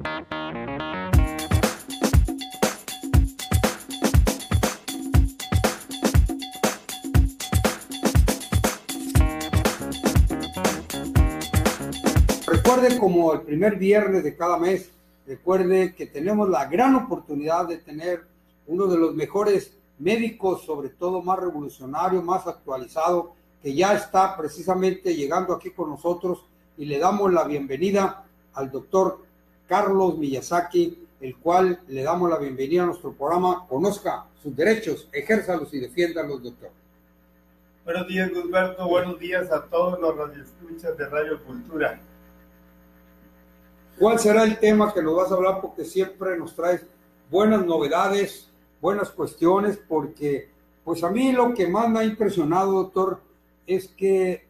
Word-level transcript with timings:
Recuerde 0.00 0.20
como 13.00 13.32
el 13.32 13.40
primer 13.40 13.74
viernes 13.74 14.22
de 14.22 14.36
cada 14.36 14.56
mes, 14.56 14.88
recuerde 15.26 15.96
que 15.96 16.06
tenemos 16.06 16.48
la 16.48 16.66
gran 16.66 16.94
oportunidad 16.94 17.66
de 17.66 17.78
tener 17.78 18.24
uno 18.68 18.86
de 18.86 18.98
los 18.98 19.16
mejores 19.16 19.72
médicos, 19.98 20.64
sobre 20.64 20.90
todo 20.90 21.22
más 21.22 21.40
revolucionario, 21.40 22.22
más 22.22 22.46
actualizado, 22.46 23.32
que 23.60 23.74
ya 23.74 23.94
está 23.94 24.36
precisamente 24.36 25.16
llegando 25.16 25.52
aquí 25.52 25.72
con 25.72 25.90
nosotros 25.90 26.44
y 26.76 26.84
le 26.84 27.00
damos 27.00 27.32
la 27.32 27.42
bienvenida 27.42 28.24
al 28.54 28.70
doctor 28.70 29.26
Carlos 29.68 30.16
Miyazaki, 30.16 31.06
el 31.20 31.36
cual 31.36 31.78
le 31.88 32.02
damos 32.02 32.30
la 32.30 32.38
bienvenida 32.38 32.84
a 32.84 32.86
nuestro 32.86 33.12
programa. 33.12 33.66
Conozca 33.68 34.24
sus 34.42 34.56
derechos, 34.56 35.08
ejérzalos 35.12 35.72
y 35.74 35.80
defiéndalos, 35.80 36.42
doctor. 36.42 36.70
Buenos 37.84 38.08
días, 38.08 38.30
Gilberto. 38.30 38.88
Buenos 38.88 39.18
días 39.18 39.52
a 39.52 39.62
todos 39.66 40.00
los 40.00 40.16
radioescuchas 40.16 40.96
de 40.96 41.06
Radio 41.06 41.44
Cultura. 41.44 42.00
¿Cuál 43.98 44.18
será 44.18 44.44
el 44.44 44.58
tema 44.58 44.94
que 44.94 45.02
nos 45.02 45.16
vas 45.16 45.30
a 45.30 45.34
hablar? 45.34 45.60
Porque 45.60 45.84
siempre 45.84 46.38
nos 46.38 46.54
traes 46.54 46.86
buenas 47.30 47.66
novedades, 47.66 48.48
buenas 48.80 49.10
cuestiones, 49.10 49.78
porque 49.88 50.48
pues 50.82 51.04
a 51.04 51.10
mí 51.10 51.32
lo 51.32 51.52
que 51.52 51.66
más 51.66 51.90
me 51.90 51.98
ha 52.00 52.04
impresionado, 52.04 52.72
doctor, 52.72 53.20
es 53.66 53.88
que 53.88 54.46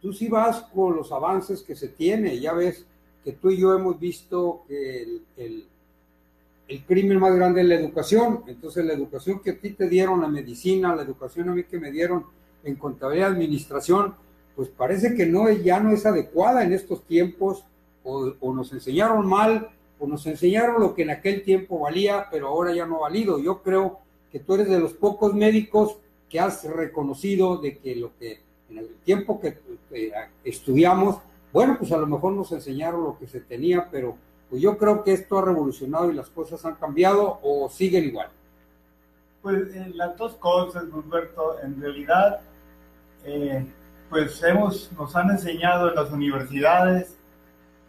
tú 0.00 0.12
sí 0.12 0.28
vas 0.28 0.62
con 0.72 0.94
los 0.94 1.10
avances 1.10 1.62
que 1.62 1.74
se 1.74 1.88
tiene. 1.88 2.38
Ya 2.38 2.52
ves 2.52 2.86
que 3.24 3.32
tú 3.32 3.50
y 3.50 3.58
yo 3.58 3.74
hemos 3.74 3.98
visto 3.98 4.64
que 4.68 5.02
el, 5.02 5.22
el, 5.36 6.84
crimen 6.86 7.18
más 7.18 7.34
grande 7.34 7.60
es 7.60 7.66
la 7.66 7.74
educación. 7.74 8.44
Entonces 8.46 8.84
la 8.84 8.94
educación 8.94 9.40
que 9.40 9.50
a 9.50 9.58
ti 9.58 9.70
te 9.70 9.88
dieron, 9.88 10.20
la 10.20 10.28
medicina, 10.28 10.96
la 10.96 11.02
educación 11.02 11.48
a 11.48 11.54
mí 11.54 11.64
que 11.64 11.78
me 11.78 11.90
dieron 11.90 12.24
en 12.64 12.76
contabilidad 12.76 13.28
y 13.28 13.32
administración, 13.32 14.14
pues 14.56 14.68
parece 14.68 15.14
que 15.14 15.26
no, 15.26 15.50
ya 15.50 15.80
no 15.80 15.92
es 15.92 16.06
adecuada 16.06 16.64
en 16.64 16.72
estos 16.72 17.02
tiempos 17.04 17.64
o, 18.04 18.32
o, 18.40 18.54
nos 18.54 18.72
enseñaron 18.72 19.26
mal, 19.26 19.68
o 19.98 20.06
nos 20.06 20.26
enseñaron 20.26 20.80
lo 20.80 20.94
que 20.94 21.02
en 21.02 21.10
aquel 21.10 21.42
tiempo 21.42 21.78
valía, 21.78 22.26
pero 22.30 22.48
ahora 22.48 22.74
ya 22.74 22.86
no 22.86 22.96
ha 22.96 23.00
valido. 23.00 23.38
Yo 23.38 23.62
creo 23.62 24.00
que 24.30 24.40
tú 24.40 24.54
eres 24.54 24.68
de 24.68 24.80
los 24.80 24.94
pocos 24.94 25.34
médicos 25.34 25.98
que 26.28 26.40
has 26.40 26.64
reconocido 26.64 27.58
de 27.58 27.76
que 27.78 27.94
lo 27.94 28.16
que 28.18 28.40
en 28.70 28.78
el 28.78 28.88
tiempo 29.04 29.38
que 29.38 29.58
eh, 29.90 30.12
estudiamos, 30.44 31.18
bueno, 31.52 31.76
pues 31.78 31.92
a 31.92 31.98
lo 31.98 32.06
mejor 32.06 32.32
nos 32.32 32.50
enseñaron 32.52 33.04
lo 33.04 33.18
que 33.18 33.26
se 33.26 33.40
tenía, 33.40 33.88
pero 33.90 34.16
pues 34.48 34.62
yo 34.62 34.76
creo 34.78 35.02
que 35.04 35.12
esto 35.12 35.38
ha 35.38 35.44
revolucionado 35.44 36.10
y 36.10 36.14
las 36.14 36.28
cosas 36.30 36.64
han 36.64 36.74
cambiado 36.76 37.38
o 37.42 37.68
siguen 37.68 38.04
igual. 38.04 38.28
Pues 39.42 39.74
eh, 39.74 39.92
las 39.94 40.16
dos 40.16 40.34
cosas, 40.34 40.84
Gilberto, 40.84 41.60
en 41.62 41.80
realidad, 41.80 42.40
eh, 43.24 43.66
pues 44.08 44.42
hemos, 44.42 44.90
nos 44.92 45.14
han 45.16 45.30
enseñado 45.30 45.88
en 45.88 45.94
las 45.94 46.10
universidades 46.10 47.16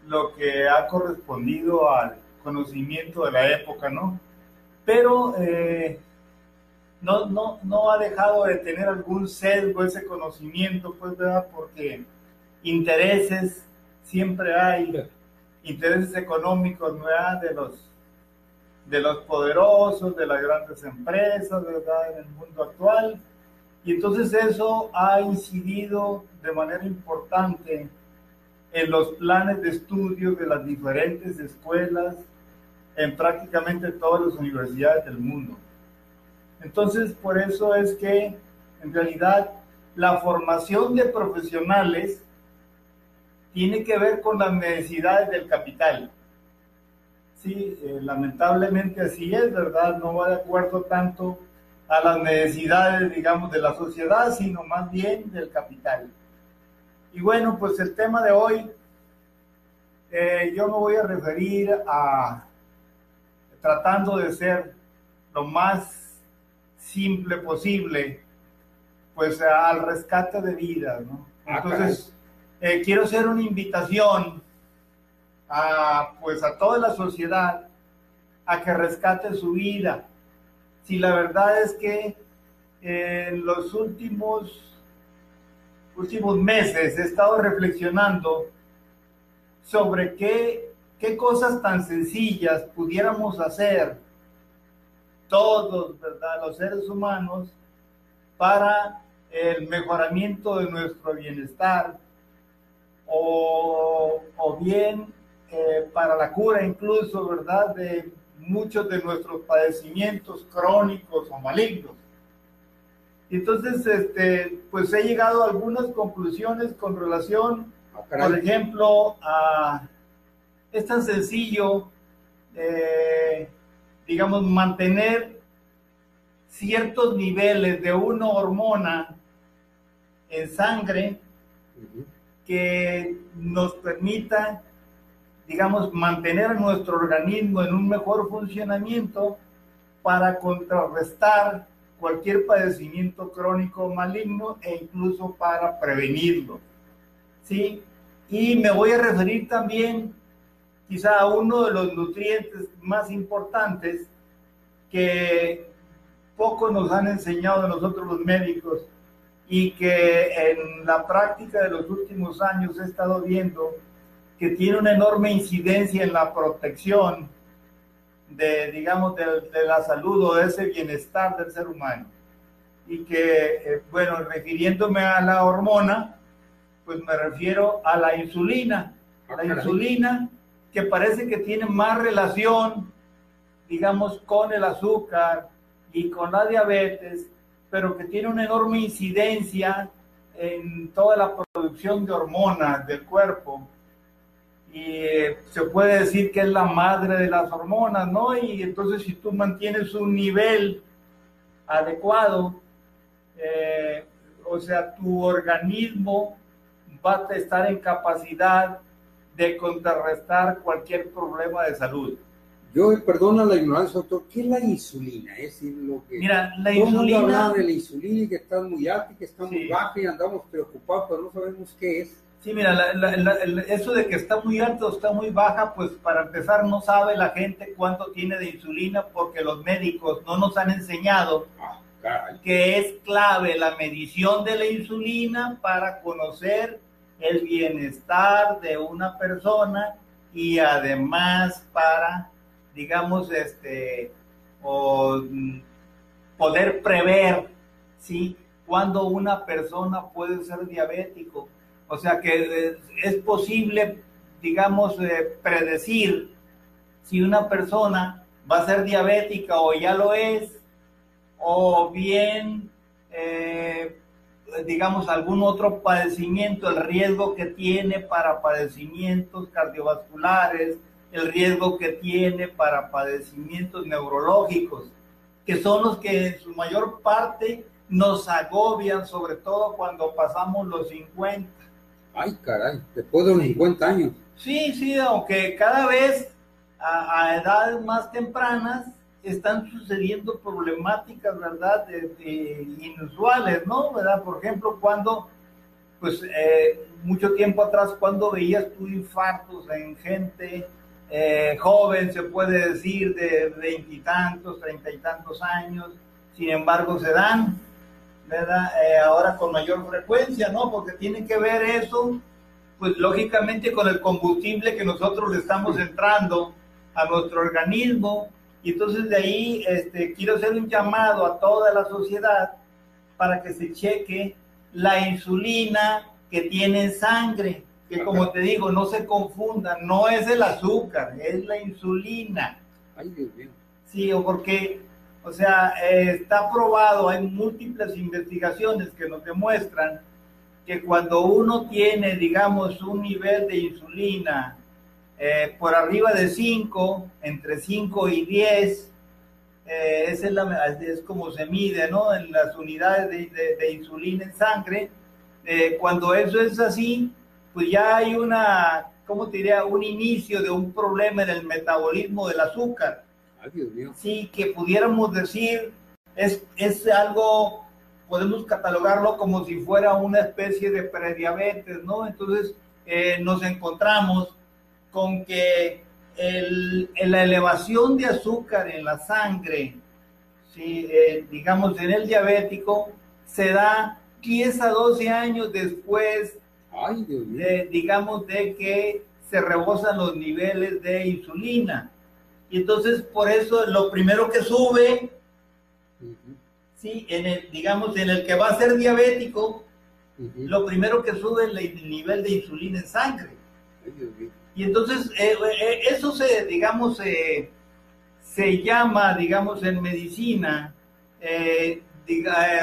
lo 0.07 0.33
que 0.35 0.67
ha 0.67 0.87
correspondido 0.87 1.89
al 1.89 2.17
conocimiento 2.43 3.25
de 3.25 3.31
la 3.31 3.51
época, 3.51 3.89
¿no? 3.89 4.19
Pero 4.85 5.35
eh, 5.37 5.99
no, 7.01 7.27
no, 7.27 7.59
no 7.63 7.91
ha 7.91 7.97
dejado 7.97 8.45
de 8.45 8.55
tener 8.55 8.87
algún 8.87 9.27
sesgo 9.27 9.83
ese 9.83 10.05
conocimiento, 10.05 10.95
pues, 10.99 11.17
¿verdad? 11.17 11.47
Porque 11.53 12.05
intereses 12.63 13.63
siempre 14.03 14.53
hay, 14.55 15.09
intereses 15.63 16.15
económicos, 16.15 16.99
¿verdad? 17.01 17.41
De 17.41 17.53
los, 17.53 17.89
de 18.87 18.99
los 18.99 19.17
poderosos, 19.25 20.15
de 20.15 20.27
las 20.27 20.41
grandes 20.41 20.83
empresas, 20.83 21.63
¿verdad? 21.65 22.11
En 22.11 22.17
el 22.19 22.29
mundo 22.31 22.63
actual. 22.63 23.19
Y 23.85 23.93
entonces 23.93 24.33
eso 24.33 24.89
ha 24.93 25.21
incidido 25.21 26.23
de 26.41 26.51
manera 26.51 26.85
importante 26.85 27.89
en 28.71 28.91
los 28.91 29.09
planes 29.13 29.61
de 29.61 29.69
estudio 29.69 30.33
de 30.33 30.47
las 30.47 30.65
diferentes 30.65 31.39
escuelas 31.39 32.15
en 32.95 33.15
prácticamente 33.15 33.91
todas 33.91 34.21
las 34.27 34.33
universidades 34.35 35.05
del 35.05 35.17
mundo. 35.17 35.57
Entonces, 36.61 37.13
por 37.13 37.37
eso 37.37 37.75
es 37.75 37.95
que 37.95 38.35
en 38.81 38.93
realidad 38.93 39.51
la 39.95 40.17
formación 40.21 40.95
de 40.95 41.05
profesionales 41.05 42.22
tiene 43.53 43.83
que 43.83 43.97
ver 43.97 44.21
con 44.21 44.39
las 44.39 44.53
necesidades 44.53 45.29
del 45.29 45.47
capital. 45.47 46.11
Sí, 47.41 47.77
eh, 47.83 47.99
lamentablemente 48.01 49.01
así 49.01 49.33
es, 49.33 49.53
¿verdad? 49.53 49.97
No 49.97 50.15
va 50.15 50.29
de 50.29 50.35
acuerdo 50.35 50.81
tanto 50.83 51.39
a 51.87 51.99
las 52.03 52.19
necesidades, 52.19 53.13
digamos, 53.13 53.51
de 53.51 53.59
la 53.59 53.75
sociedad, 53.75 54.33
sino 54.33 54.63
más 54.63 54.89
bien 54.89 55.31
del 55.31 55.49
capital. 55.51 56.09
Y 57.13 57.21
bueno, 57.21 57.57
pues 57.59 57.79
el 57.79 57.93
tema 57.95 58.23
de 58.23 58.31
hoy, 58.31 58.71
eh, 60.09 60.53
yo 60.55 60.67
me 60.67 60.73
voy 60.73 60.95
a 60.95 61.03
referir 61.03 61.75
a 61.87 62.45
tratando 63.61 64.17
de 64.17 64.33
ser 64.33 64.73
lo 65.33 65.45
más 65.45 66.17
simple 66.77 67.37
posible, 67.37 68.21
pues 69.15 69.41
al 69.41 69.85
rescate 69.85 70.41
de 70.41 70.55
vida, 70.55 70.99
¿no? 70.99 71.25
Entonces, 71.45 72.13
eh, 72.63 72.81
quiero 72.81 73.03
hacer 73.03 73.27
una 73.27 73.41
invitación 73.41 74.41
a, 75.49 76.13
pues 76.21 76.41
a 76.41 76.57
toda 76.57 76.77
la 76.77 76.95
sociedad 76.95 77.67
a 78.45 78.61
que 78.61 78.73
rescate 78.73 79.33
su 79.33 79.51
vida. 79.51 80.05
Si 80.85 80.97
la 80.97 81.13
verdad 81.13 81.61
es 81.61 81.73
que 81.73 82.15
en 82.81 83.45
los 83.45 83.73
últimos 83.73 84.61
últimos 85.97 86.37
meses 86.37 86.97
he 86.97 87.01
estado 87.01 87.37
reflexionando 87.37 88.45
sobre 89.65 90.15
qué, 90.15 90.71
qué 90.99 91.17
cosas 91.17 91.61
tan 91.61 91.83
sencillas 91.85 92.61
pudiéramos 92.73 93.41
hacer 93.41 93.97
todos, 95.27 95.99
¿verdad? 95.99 96.47
Los 96.47 96.55
seres 96.55 96.87
humanos 96.87 97.49
para 98.37 99.01
el 99.31 99.67
mejoramiento 99.67 100.59
de 100.59 100.71
nuestro 100.71 101.13
bienestar 101.15 102.01
o, 103.07 104.21
o 104.37 104.57
bien 104.57 105.13
eh, 105.51 105.89
para 105.93 106.15
la 106.15 106.31
cura 106.31 106.65
incluso, 106.65 107.27
¿verdad? 107.27 107.75
De 107.75 108.11
muchos 108.39 108.89
de 108.89 109.01
nuestros 109.01 109.41
padecimientos 109.41 110.45
crónicos 110.51 111.29
o 111.29 111.39
malignos. 111.39 111.93
Entonces, 113.29 113.85
este, 113.85 114.59
pues 114.69 114.93
he 114.93 115.03
llegado 115.03 115.43
a 115.43 115.49
algunas 115.49 115.87
conclusiones 115.87 116.73
con 116.73 116.99
relación, 116.99 117.71
por 118.09 118.37
ejemplo, 118.37 119.15
a 119.21 119.87
es 120.71 120.87
tan 120.87 121.03
sencillo, 121.03 121.89
eh, 122.55 123.47
digamos, 124.07 124.41
mantener 124.43 125.39
ciertos 126.49 127.15
niveles 127.15 127.81
de 127.81 127.93
una 127.93 128.27
hormona 128.27 129.15
en 130.29 130.49
sangre 130.49 131.19
que 132.45 133.17
nos 133.35 133.73
permita, 133.75 134.61
digamos, 135.47 135.93
mantener 135.93 136.59
nuestro 136.59 136.97
organismo 136.97 137.61
en 137.61 137.73
un 137.73 137.87
mejor 137.87 138.29
funcionamiento 138.29 139.37
para 140.01 140.37
contrarrestar 140.39 141.67
cualquier 141.99 142.45
padecimiento 142.45 143.31
crónico 143.31 143.93
maligno 143.93 144.57
e 144.61 144.75
incluso 144.83 145.33
para 145.35 145.79
prevenirlo. 145.79 146.59
¿Sí? 147.43 147.81
Y 148.29 148.57
me 148.57 148.71
voy 148.71 148.91
a 148.91 148.97
referir 148.97 149.47
también 149.47 150.13
quizá 150.87 151.19
a 151.19 151.33
uno 151.33 151.63
de 151.65 151.71
los 151.71 151.93
nutrientes 151.93 152.67
más 152.81 153.09
importantes 153.09 154.07
que 154.91 155.69
poco 156.35 156.69
nos 156.71 156.91
han 156.91 157.07
enseñado 157.07 157.63
a 157.63 157.67
nosotros 157.67 158.05
los 158.05 158.19
médicos 158.19 158.81
y 159.47 159.71
que 159.71 160.51
en 160.51 160.85
la 160.85 161.05
práctica 161.05 161.63
de 161.63 161.69
los 161.69 161.89
últimos 161.89 162.41
años 162.41 162.79
he 162.79 162.85
estado 162.85 163.21
viendo 163.21 163.71
que 164.39 164.49
tiene 164.51 164.79
una 164.79 164.93
enorme 164.93 165.31
incidencia 165.31 166.03
en 166.03 166.13
la 166.13 166.33
protección 166.33 167.29
de, 168.29 168.71
digamos, 168.71 169.15
de, 169.15 169.25
de, 169.51 169.65
la 169.65 169.83
salud 169.83 170.23
o 170.23 170.35
de 170.35 170.45
ese 170.45 170.65
bienestar 170.65 171.37
del 171.37 171.51
ser 171.51 171.67
humano. 171.67 172.05
Y 172.87 173.03
que, 173.05 173.45
eh, 173.65 173.81
bueno, 173.91 174.17
refiriéndome 174.23 175.01
a 175.01 175.21
la 175.21 175.45
hormona, 175.45 176.15
pues 176.85 177.01
me 177.03 177.15
refiero 177.15 177.81
a 177.85 177.97
la 177.97 178.15
insulina. 178.15 178.93
La 179.29 179.45
insulina 179.45 180.29
que 180.73 180.83
parece 180.83 181.27
que 181.27 181.37
tiene 181.37 181.65
más 181.65 181.99
relación, 181.99 182.91
digamos, 183.69 184.19
con 184.25 184.51
el 184.51 184.63
azúcar 184.63 185.49
y 185.91 186.09
con 186.09 186.31
la 186.31 186.45
diabetes, 186.45 187.27
pero 187.73 187.97
que 187.97 188.03
tiene 188.03 188.27
una 188.27 188.45
enorme 188.45 188.81
incidencia 188.81 189.89
en 190.37 190.89
toda 190.89 191.17
la 191.17 191.35
producción 191.35 192.05
de 192.05 192.11
hormonas 192.11 192.85
del 192.85 193.01
cuerpo 193.01 193.67
y 194.71 195.07
se 195.49 195.63
puede 195.71 196.01
decir 196.01 196.31
que 196.31 196.41
es 196.41 196.49
la 196.49 196.65
madre 196.65 197.17
de 197.17 197.31
las 197.31 197.51
hormonas, 197.51 198.11
¿no? 198.11 198.37
Y 198.37 198.61
entonces 198.61 199.01
si 199.01 199.15
tú 199.15 199.31
mantienes 199.31 199.95
un 199.95 200.13
nivel 200.13 200.83
adecuado, 201.65 202.61
eh, 203.37 204.05
o 204.45 204.59
sea, 204.59 204.93
tu 204.93 205.23
organismo 205.23 206.37
va 207.03 207.25
a 207.27 207.33
estar 207.33 207.71
en 207.71 207.79
capacidad 207.79 208.81
de 209.35 209.57
contrarrestar 209.57 210.59
cualquier 210.59 211.09
problema 211.09 211.63
de 211.63 211.73
salud. 211.73 212.19
Yo, 212.73 212.91
perdona 213.05 213.45
la 213.45 213.55
ignorancia, 213.55 213.99
doctor, 213.99 214.23
¿qué 214.31 214.41
es 214.41 214.47
la 214.47 214.59
insulina? 214.59 215.33
Es 215.37 215.59
decir, 215.59 215.75
lo 215.77 216.03
que... 216.09 216.17
Mira, 216.17 216.53
la 216.57 216.71
insulina... 216.73 217.53
de 217.53 217.63
la 217.63 217.71
insulina 217.71 218.23
y 218.23 218.27
que 218.27 218.35
está 218.35 218.61
muy 218.61 218.87
alta 218.87 219.13
y 219.13 219.15
que 219.15 219.25
está 219.25 219.45
muy 219.45 219.67
baja 219.67 219.99
y 219.99 220.05
andamos 220.07 220.41
preocupados, 220.49 221.05
pero 221.07 221.21
no 221.21 221.31
sabemos 221.31 221.75
qué 221.79 222.01
es. 222.01 222.23
Sí, 222.43 222.51
mira, 222.51 222.91
eso 223.69 223.93
de 223.93 224.07
que 224.07 224.15
está 224.15 224.41
muy 224.41 224.59
alto 224.59 224.87
o 224.87 224.95
está 224.95 225.13
muy 225.13 225.29
baja, 225.29 225.73
pues 225.73 225.91
para 225.91 226.23
empezar 226.23 226.65
no 226.65 226.81
sabe 226.81 227.15
la 227.15 227.29
gente 227.29 227.73
cuánto 227.77 228.11
tiene 228.11 228.37
de 228.37 228.49
insulina 228.49 229.05
porque 229.05 229.41
los 229.41 229.63
médicos 229.63 230.21
no 230.25 230.37
nos 230.37 230.57
han 230.57 230.71
enseñado 230.71 231.47
ah, 231.57 231.79
que 232.43 232.79
es 232.79 232.95
clave 233.05 233.57
la 233.57 233.77
medición 233.77 234.43
de 234.43 234.57
la 234.57 234.65
insulina 234.65 235.57
para 235.61 236.01
conocer 236.01 236.81
el 237.19 237.41
bienestar 237.45 238.59
de 238.59 238.77
una 238.77 239.17
persona 239.17 239.95
y 240.33 240.59
además 240.59 241.63
para, 241.71 242.29
digamos, 242.73 243.31
este, 243.31 244.11
o, 244.61 245.17
mm, 245.17 245.61
poder 246.37 246.81
prever, 246.81 247.47
¿sí? 247.99 248.35
Cuando 248.65 249.05
una 249.05 249.45
persona 249.45 250.07
puede 250.09 250.43
ser 250.43 250.65
diabético. 250.67 251.47
O 251.87 251.97
sea 251.97 252.19
que 252.19 252.69
eh, 252.69 252.77
es 253.03 253.15
posible, 253.15 253.99
digamos, 254.41 254.99
eh, 254.99 255.37
predecir 255.41 256.33
si 257.03 257.21
una 257.21 257.47
persona 257.49 258.25
va 258.49 258.59
a 258.59 258.65
ser 258.65 258.83
diabética 258.83 259.59
o 259.59 259.73
ya 259.73 259.93
lo 259.93 260.13
es, 260.13 260.59
o 261.37 261.91
bien 261.91 262.71
eh, 263.11 263.95
digamos, 264.65 265.07
algún 265.07 265.43
otro 265.43 265.81
padecimiento, 265.81 266.69
el 266.69 266.83
riesgo 266.83 267.35
que 267.35 267.45
tiene 267.45 267.99
para 267.99 268.41
padecimientos 268.41 269.47
cardiovasculares, 269.49 270.77
el 271.13 271.31
riesgo 271.31 271.77
que 271.77 271.89
tiene 271.89 272.47
para 272.47 272.89
padecimientos 272.89 273.85
neurológicos, 273.85 274.85
que 275.45 275.61
son 275.61 275.83
los 275.83 275.97
que 275.97 276.27
en 276.27 276.39
su 276.39 276.49
mayor 276.55 277.01
parte 277.01 277.65
nos 277.87 278.27
agobian, 278.27 279.05
sobre 279.05 279.35
todo 279.35 279.73
cuando 279.73 280.13
pasamos 280.15 280.67
los 280.67 280.89
50. 280.89 281.47
Ay, 282.15 282.37
caray, 282.41 282.81
después 282.95 283.25
de 283.25 283.35
los 283.35 283.43
50 283.43 283.85
años. 283.85 284.11
Sí, 284.35 284.73
sí, 284.73 284.97
aunque 284.97 285.55
cada 285.55 285.85
vez 285.85 286.29
a, 286.79 287.21
a 287.25 287.35
edades 287.37 287.83
más 287.85 288.11
tempranas 288.11 288.87
están 289.21 289.69
sucediendo 289.69 290.39
problemáticas, 290.39 291.39
¿verdad?, 291.39 291.85
de, 291.87 292.67
inusuales, 292.79 293.65
¿no? 293.67 293.93
¿Verdad? 293.93 294.23
Por 294.23 294.43
ejemplo, 294.43 294.79
cuando, 294.81 295.29
pues, 295.99 296.21
eh, 296.23 296.87
mucho 297.03 297.33
tiempo 297.35 297.63
atrás, 297.63 297.95
cuando 297.99 298.31
veías 298.31 298.65
tú 298.77 298.87
infartos 298.87 299.69
en 299.69 299.95
gente 299.97 300.67
eh, 301.15 301.55
joven, 301.59 302.11
se 302.11 302.23
puede 302.23 302.71
decir, 302.71 303.13
de 303.13 303.53
veintitantos, 303.55 304.59
treinta 304.59 304.89
y 304.89 304.97
tantos 304.97 305.43
años, 305.43 305.91
sin 306.35 306.49
embargo, 306.49 306.99
se 306.99 307.11
dan, 307.11 307.55
¿verdad? 308.27 308.71
Eh, 308.83 308.97
ahora 308.97 309.37
con 309.37 309.51
mayor 309.51 309.87
frecuencia, 309.87 310.49
¿no? 310.49 310.71
Porque 310.71 310.93
tiene 310.93 311.27
que 311.27 311.37
ver 311.37 311.61
eso, 311.61 312.19
pues, 312.79 312.97
lógicamente 312.97 313.71
con 313.71 313.87
el 313.87 314.01
combustible 314.01 314.75
que 314.75 314.83
nosotros 314.83 315.31
le 315.31 315.37
estamos 315.37 315.77
entrando 315.77 316.55
a 316.95 317.05
nuestro 317.05 317.41
organismo, 317.41 318.29
y 318.63 318.71
entonces 318.71 319.07
de 319.07 319.15
ahí 319.15 319.65
este, 319.67 320.13
quiero 320.15 320.37
hacer 320.37 320.53
un 320.53 320.67
llamado 320.67 321.27
a 321.27 321.39
toda 321.39 321.71
la 321.75 321.85
sociedad 321.85 322.53
para 323.17 323.43
que 323.43 323.53
se 323.53 323.71
cheque 323.71 324.35
la 324.73 325.07
insulina 325.07 326.07
que 326.31 326.41
tiene 326.41 326.85
en 326.85 326.93
sangre, 326.95 327.63
que 327.89 328.03
como 328.03 328.29
te 328.31 328.39
digo, 328.39 328.71
no 328.71 328.85
se 328.85 329.05
confunda, 329.05 329.77
no 329.81 330.07
es 330.07 330.27
el 330.27 330.41
azúcar, 330.41 331.15
es 331.21 331.45
la 331.45 331.61
insulina. 331.61 332.57
Ay, 332.95 333.09
Dios 333.09 333.33
mío. 333.35 333.49
Sí, 333.85 334.11
o 334.11 334.23
porque, 334.23 334.81
o 335.23 335.31
sea, 335.31 335.73
está 335.89 336.49
probado, 336.51 337.09
hay 337.09 337.21
múltiples 337.21 337.95
investigaciones 337.95 338.89
que 338.91 339.07
nos 339.07 339.23
demuestran 339.23 340.01
que 340.65 340.81
cuando 340.81 341.21
uno 341.25 341.67
tiene, 341.69 342.15
digamos, 342.15 342.81
un 342.81 343.01
nivel 343.01 343.47
de 343.47 343.57
insulina 343.57 344.57
eh, 345.19 345.55
por 345.59 345.75
arriba 345.75 346.11
de 346.13 346.29
5, 346.29 347.11
entre 347.21 347.59
5 347.59 348.09
y 348.09 348.25
10, 348.25 348.91
eh, 349.65 350.05
es, 350.07 350.23
es, 350.23 351.01
como 351.01 351.31
se 351.31 351.45
mide, 351.45 351.89
¿no? 351.89 352.13
En 352.13 352.31
las 352.31 352.55
unidades 352.55 353.09
de, 353.31 353.71
insulina 353.71 354.25
en 354.25 354.33
sangre. 354.33 354.89
Eh, 355.45 355.77
cuando 355.79 356.13
eso 356.13 356.39
es 356.41 356.59
así, 356.59 357.11
pues 357.53 357.69
ya 357.69 357.97
hay 357.97 358.15
una, 358.15 358.87
¿cómo 359.05 359.29
te 359.29 359.37
diría? 359.37 359.65
Un 359.65 359.83
inicio 359.83 360.41
de 360.41 360.49
un 360.49 360.71
problema 360.73 361.23
en 361.23 361.29
el 361.29 361.43
metabolismo 361.45 362.27
del 362.27 362.39
azúcar. 362.39 363.03
Ay, 363.39 363.51
Dios 363.53 363.71
mío. 363.71 363.93
Sí, 363.95 364.29
que 364.33 364.47
pudiéramos 364.47 365.13
decir, 365.13 365.71
es, 366.15 366.43
es 366.55 366.87
algo, 366.87 367.65
podemos 368.07 368.45
catalogarlo 368.45 369.17
como 369.17 369.45
si 369.45 369.59
fuera 369.59 369.95
una 369.95 370.19
especie 370.19 370.71
de 370.71 370.83
prediabetes, 370.83 371.83
¿no? 371.83 372.07
Entonces, 372.07 372.55
nos 373.21 373.43
encontramos 373.43 374.35
con 374.91 375.25
que 375.25 375.83
el, 376.17 376.89
la 377.05 377.23
elevación 377.23 377.97
de 377.97 378.05
azúcar 378.05 378.69
en 378.69 378.83
la 378.85 378.99
sangre, 378.99 379.75
si, 380.53 380.85
eh, 380.89 381.25
digamos 381.31 381.79
en 381.79 381.91
el 381.91 382.07
diabético, 382.07 382.91
se 383.25 383.51
da 383.51 383.99
10 384.21 384.61
a 384.61 384.69
12 384.69 385.09
años 385.09 385.51
después, 385.51 386.37
de, 387.07 387.67
digamos, 387.71 388.27
de 388.27 388.55
que 388.55 389.03
se 389.29 389.41
rebosan 389.41 389.97
los 389.97 390.15
niveles 390.15 390.81
de 390.81 391.07
insulina. 391.07 391.91
Y 392.49 392.57
entonces, 392.57 393.01
por 393.01 393.29
eso, 393.29 393.65
lo 393.65 393.89
primero 393.89 394.29
que 394.29 394.41
sube, 394.41 395.09
sí, 396.77 397.05
en 397.09 397.25
el, 397.25 397.49
digamos, 397.51 397.95
en 397.97 398.09
el 398.09 398.25
que 398.25 398.35
va 398.35 398.49
a 398.49 398.57
ser 398.59 398.75
diabético, 398.77 399.63
lo 400.37 400.65
primero 400.65 401.03
que 401.03 401.13
sube 401.13 401.45
es 401.45 401.57
el 401.57 401.89
nivel 401.89 402.23
de 402.23 402.31
insulina 402.31 402.79
en 402.79 402.87
sangre. 402.87 403.29
Y 404.55 404.63
entonces 404.63 405.09
eh, 405.19 405.33
eh, 405.59 405.79
eso 405.89 406.11
se, 406.11 406.45
digamos, 406.45 406.99
se 408.21 408.63
llama, 408.63 409.15
digamos, 409.15 409.63
en 409.63 409.81
medicina, 409.81 410.75
eh, 411.19 411.81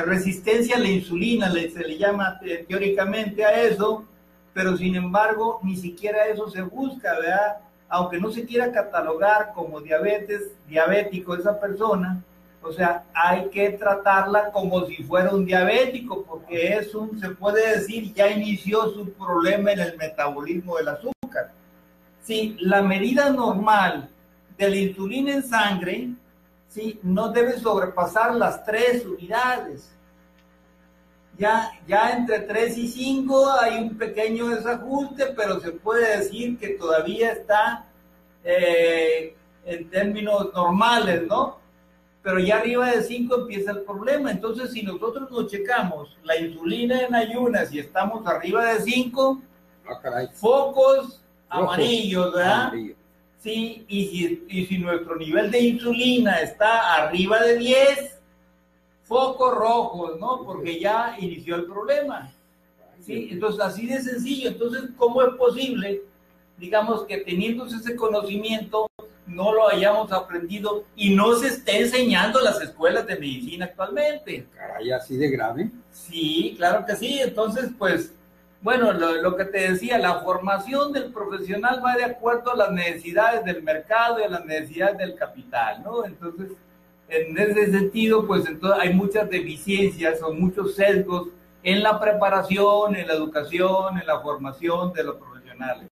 resistencia 0.04 0.76
a 0.76 0.80
la 0.80 0.88
insulina, 0.88 1.50
se 1.50 1.84
le 1.84 1.98
llama 1.98 2.38
teóricamente 2.68 3.44
a 3.44 3.62
eso, 3.62 4.04
pero 4.52 4.76
sin 4.76 4.96
embargo 4.96 5.60
ni 5.62 5.76
siquiera 5.76 6.26
eso 6.26 6.48
se 6.50 6.62
busca, 6.62 7.18
¿verdad? 7.18 7.58
Aunque 7.88 8.20
no 8.20 8.30
se 8.30 8.44
quiera 8.44 8.72
catalogar 8.72 9.52
como 9.54 9.80
diabetes, 9.80 10.52
diabético 10.68 11.34
esa 11.34 11.58
persona, 11.58 12.22
o 12.62 12.72
sea, 12.72 13.04
hay 13.14 13.48
que 13.48 13.70
tratarla 13.70 14.52
como 14.52 14.84
si 14.86 15.02
fuera 15.02 15.30
un 15.30 15.46
diabético, 15.46 16.24
porque 16.24 16.76
es 16.76 16.94
un, 16.94 17.18
se 17.18 17.30
puede 17.30 17.78
decir, 17.78 18.12
ya 18.12 18.28
inició 18.28 18.90
su 18.90 19.12
problema 19.14 19.72
en 19.72 19.80
el 19.80 19.96
metabolismo 19.96 20.76
del 20.76 20.88
azúcar. 20.88 21.52
Si 22.22 22.56
la 22.60 22.82
medida 22.82 23.30
normal 23.30 24.10
de 24.58 24.68
la 24.68 24.76
insulina 24.76 25.32
en 25.32 25.42
sangre 25.42 26.10
¿sí? 26.68 27.00
no 27.02 27.30
debe 27.30 27.58
sobrepasar 27.58 28.34
las 28.34 28.64
tres 28.64 29.06
unidades. 29.06 29.90
Ya, 31.40 31.72
ya 31.88 32.10
entre 32.10 32.40
3 32.40 32.76
y 32.76 32.86
5 32.86 33.52
hay 33.62 33.78
un 33.78 33.96
pequeño 33.96 34.48
desajuste, 34.48 35.32
pero 35.34 35.58
se 35.58 35.72
puede 35.72 36.18
decir 36.18 36.58
que 36.58 36.74
todavía 36.74 37.32
está 37.32 37.86
eh, 38.44 39.34
en 39.64 39.88
términos 39.88 40.52
normales, 40.52 41.26
¿no? 41.26 41.58
Pero 42.22 42.40
ya 42.40 42.58
arriba 42.58 42.90
de 42.90 43.02
5 43.02 43.34
empieza 43.36 43.70
el 43.70 43.80
problema. 43.84 44.30
Entonces, 44.30 44.70
si 44.70 44.82
nosotros 44.82 45.30
nos 45.30 45.46
checamos 45.50 46.14
la 46.24 46.36
insulina 46.36 47.00
en 47.00 47.14
ayunas 47.14 47.72
y 47.72 47.78
estamos 47.78 48.26
arriba 48.26 48.74
de 48.74 48.80
5, 48.80 49.40
ah, 49.88 50.26
focos 50.34 51.22
amarillos, 51.48 52.34
¿verdad? 52.34 52.74
Sí, 53.38 53.86
y 53.88 54.06
si, 54.08 54.44
y 54.46 54.66
si 54.66 54.76
nuestro 54.76 55.16
nivel 55.16 55.50
de 55.50 55.58
insulina 55.58 56.42
está 56.42 56.96
arriba 56.96 57.40
de 57.40 57.56
10, 57.56 58.19
focos 59.10 59.52
rojos, 59.52 60.20
¿no? 60.20 60.44
Porque 60.44 60.78
ya 60.78 61.16
inició 61.18 61.56
el 61.56 61.64
problema. 61.64 62.30
¿Sí? 63.04 63.30
Entonces, 63.32 63.60
así 63.60 63.86
de 63.88 64.00
sencillo. 64.00 64.50
Entonces, 64.50 64.90
¿cómo 64.96 65.20
es 65.22 65.34
posible, 65.34 66.02
digamos, 66.56 67.04
que 67.06 67.18
teniendo 67.18 67.66
ese 67.66 67.96
conocimiento, 67.96 68.86
no 69.26 69.52
lo 69.52 69.68
hayamos 69.68 70.12
aprendido 70.12 70.84
y 70.94 71.12
no 71.16 71.34
se 71.34 71.48
esté 71.48 71.80
enseñando 71.80 72.38
en 72.38 72.44
las 72.44 72.60
escuelas 72.60 73.04
de 73.04 73.18
medicina 73.18 73.64
actualmente? 73.64 74.46
Caray, 74.54 74.92
así 74.92 75.16
de 75.16 75.28
grave. 75.28 75.70
Sí, 75.90 76.54
claro 76.56 76.86
que 76.86 76.94
sí. 76.94 77.18
Entonces, 77.20 77.70
pues, 77.76 78.12
Bueno, 78.62 78.92
lo, 78.92 79.36
que 79.36 79.46
te 79.46 79.70
decía, 79.72 79.98
la 79.98 80.20
formación 80.20 80.92
del 80.92 81.10
profesional 81.12 81.82
va 81.82 81.96
de 81.96 82.04
acuerdo 82.04 82.52
a 82.52 82.56
las 82.56 82.70
necesidades 82.70 83.42
del 83.42 83.62
mercado 83.62 84.20
y 84.20 84.24
a 84.24 84.28
las 84.28 84.44
necesidades 84.44 84.98
del 84.98 85.14
capital, 85.14 85.82
¿no? 85.82 86.04
Entonces, 86.04 86.50
en 87.10 87.36
ese 87.36 87.70
sentido, 87.70 88.26
pues 88.26 88.46
entonces 88.46 88.80
hay 88.80 88.94
muchas 88.94 89.28
deficiencias 89.28 90.22
o 90.22 90.32
muchos 90.32 90.74
sesgos 90.74 91.28
en 91.62 91.82
la 91.82 92.00
preparación, 92.00 92.96
en 92.96 93.06
la 93.06 93.14
educación, 93.14 93.98
en 93.98 94.06
la 94.06 94.20
formación 94.20 94.92
de 94.92 95.04
los 95.04 95.16
profesionales. 95.16 95.89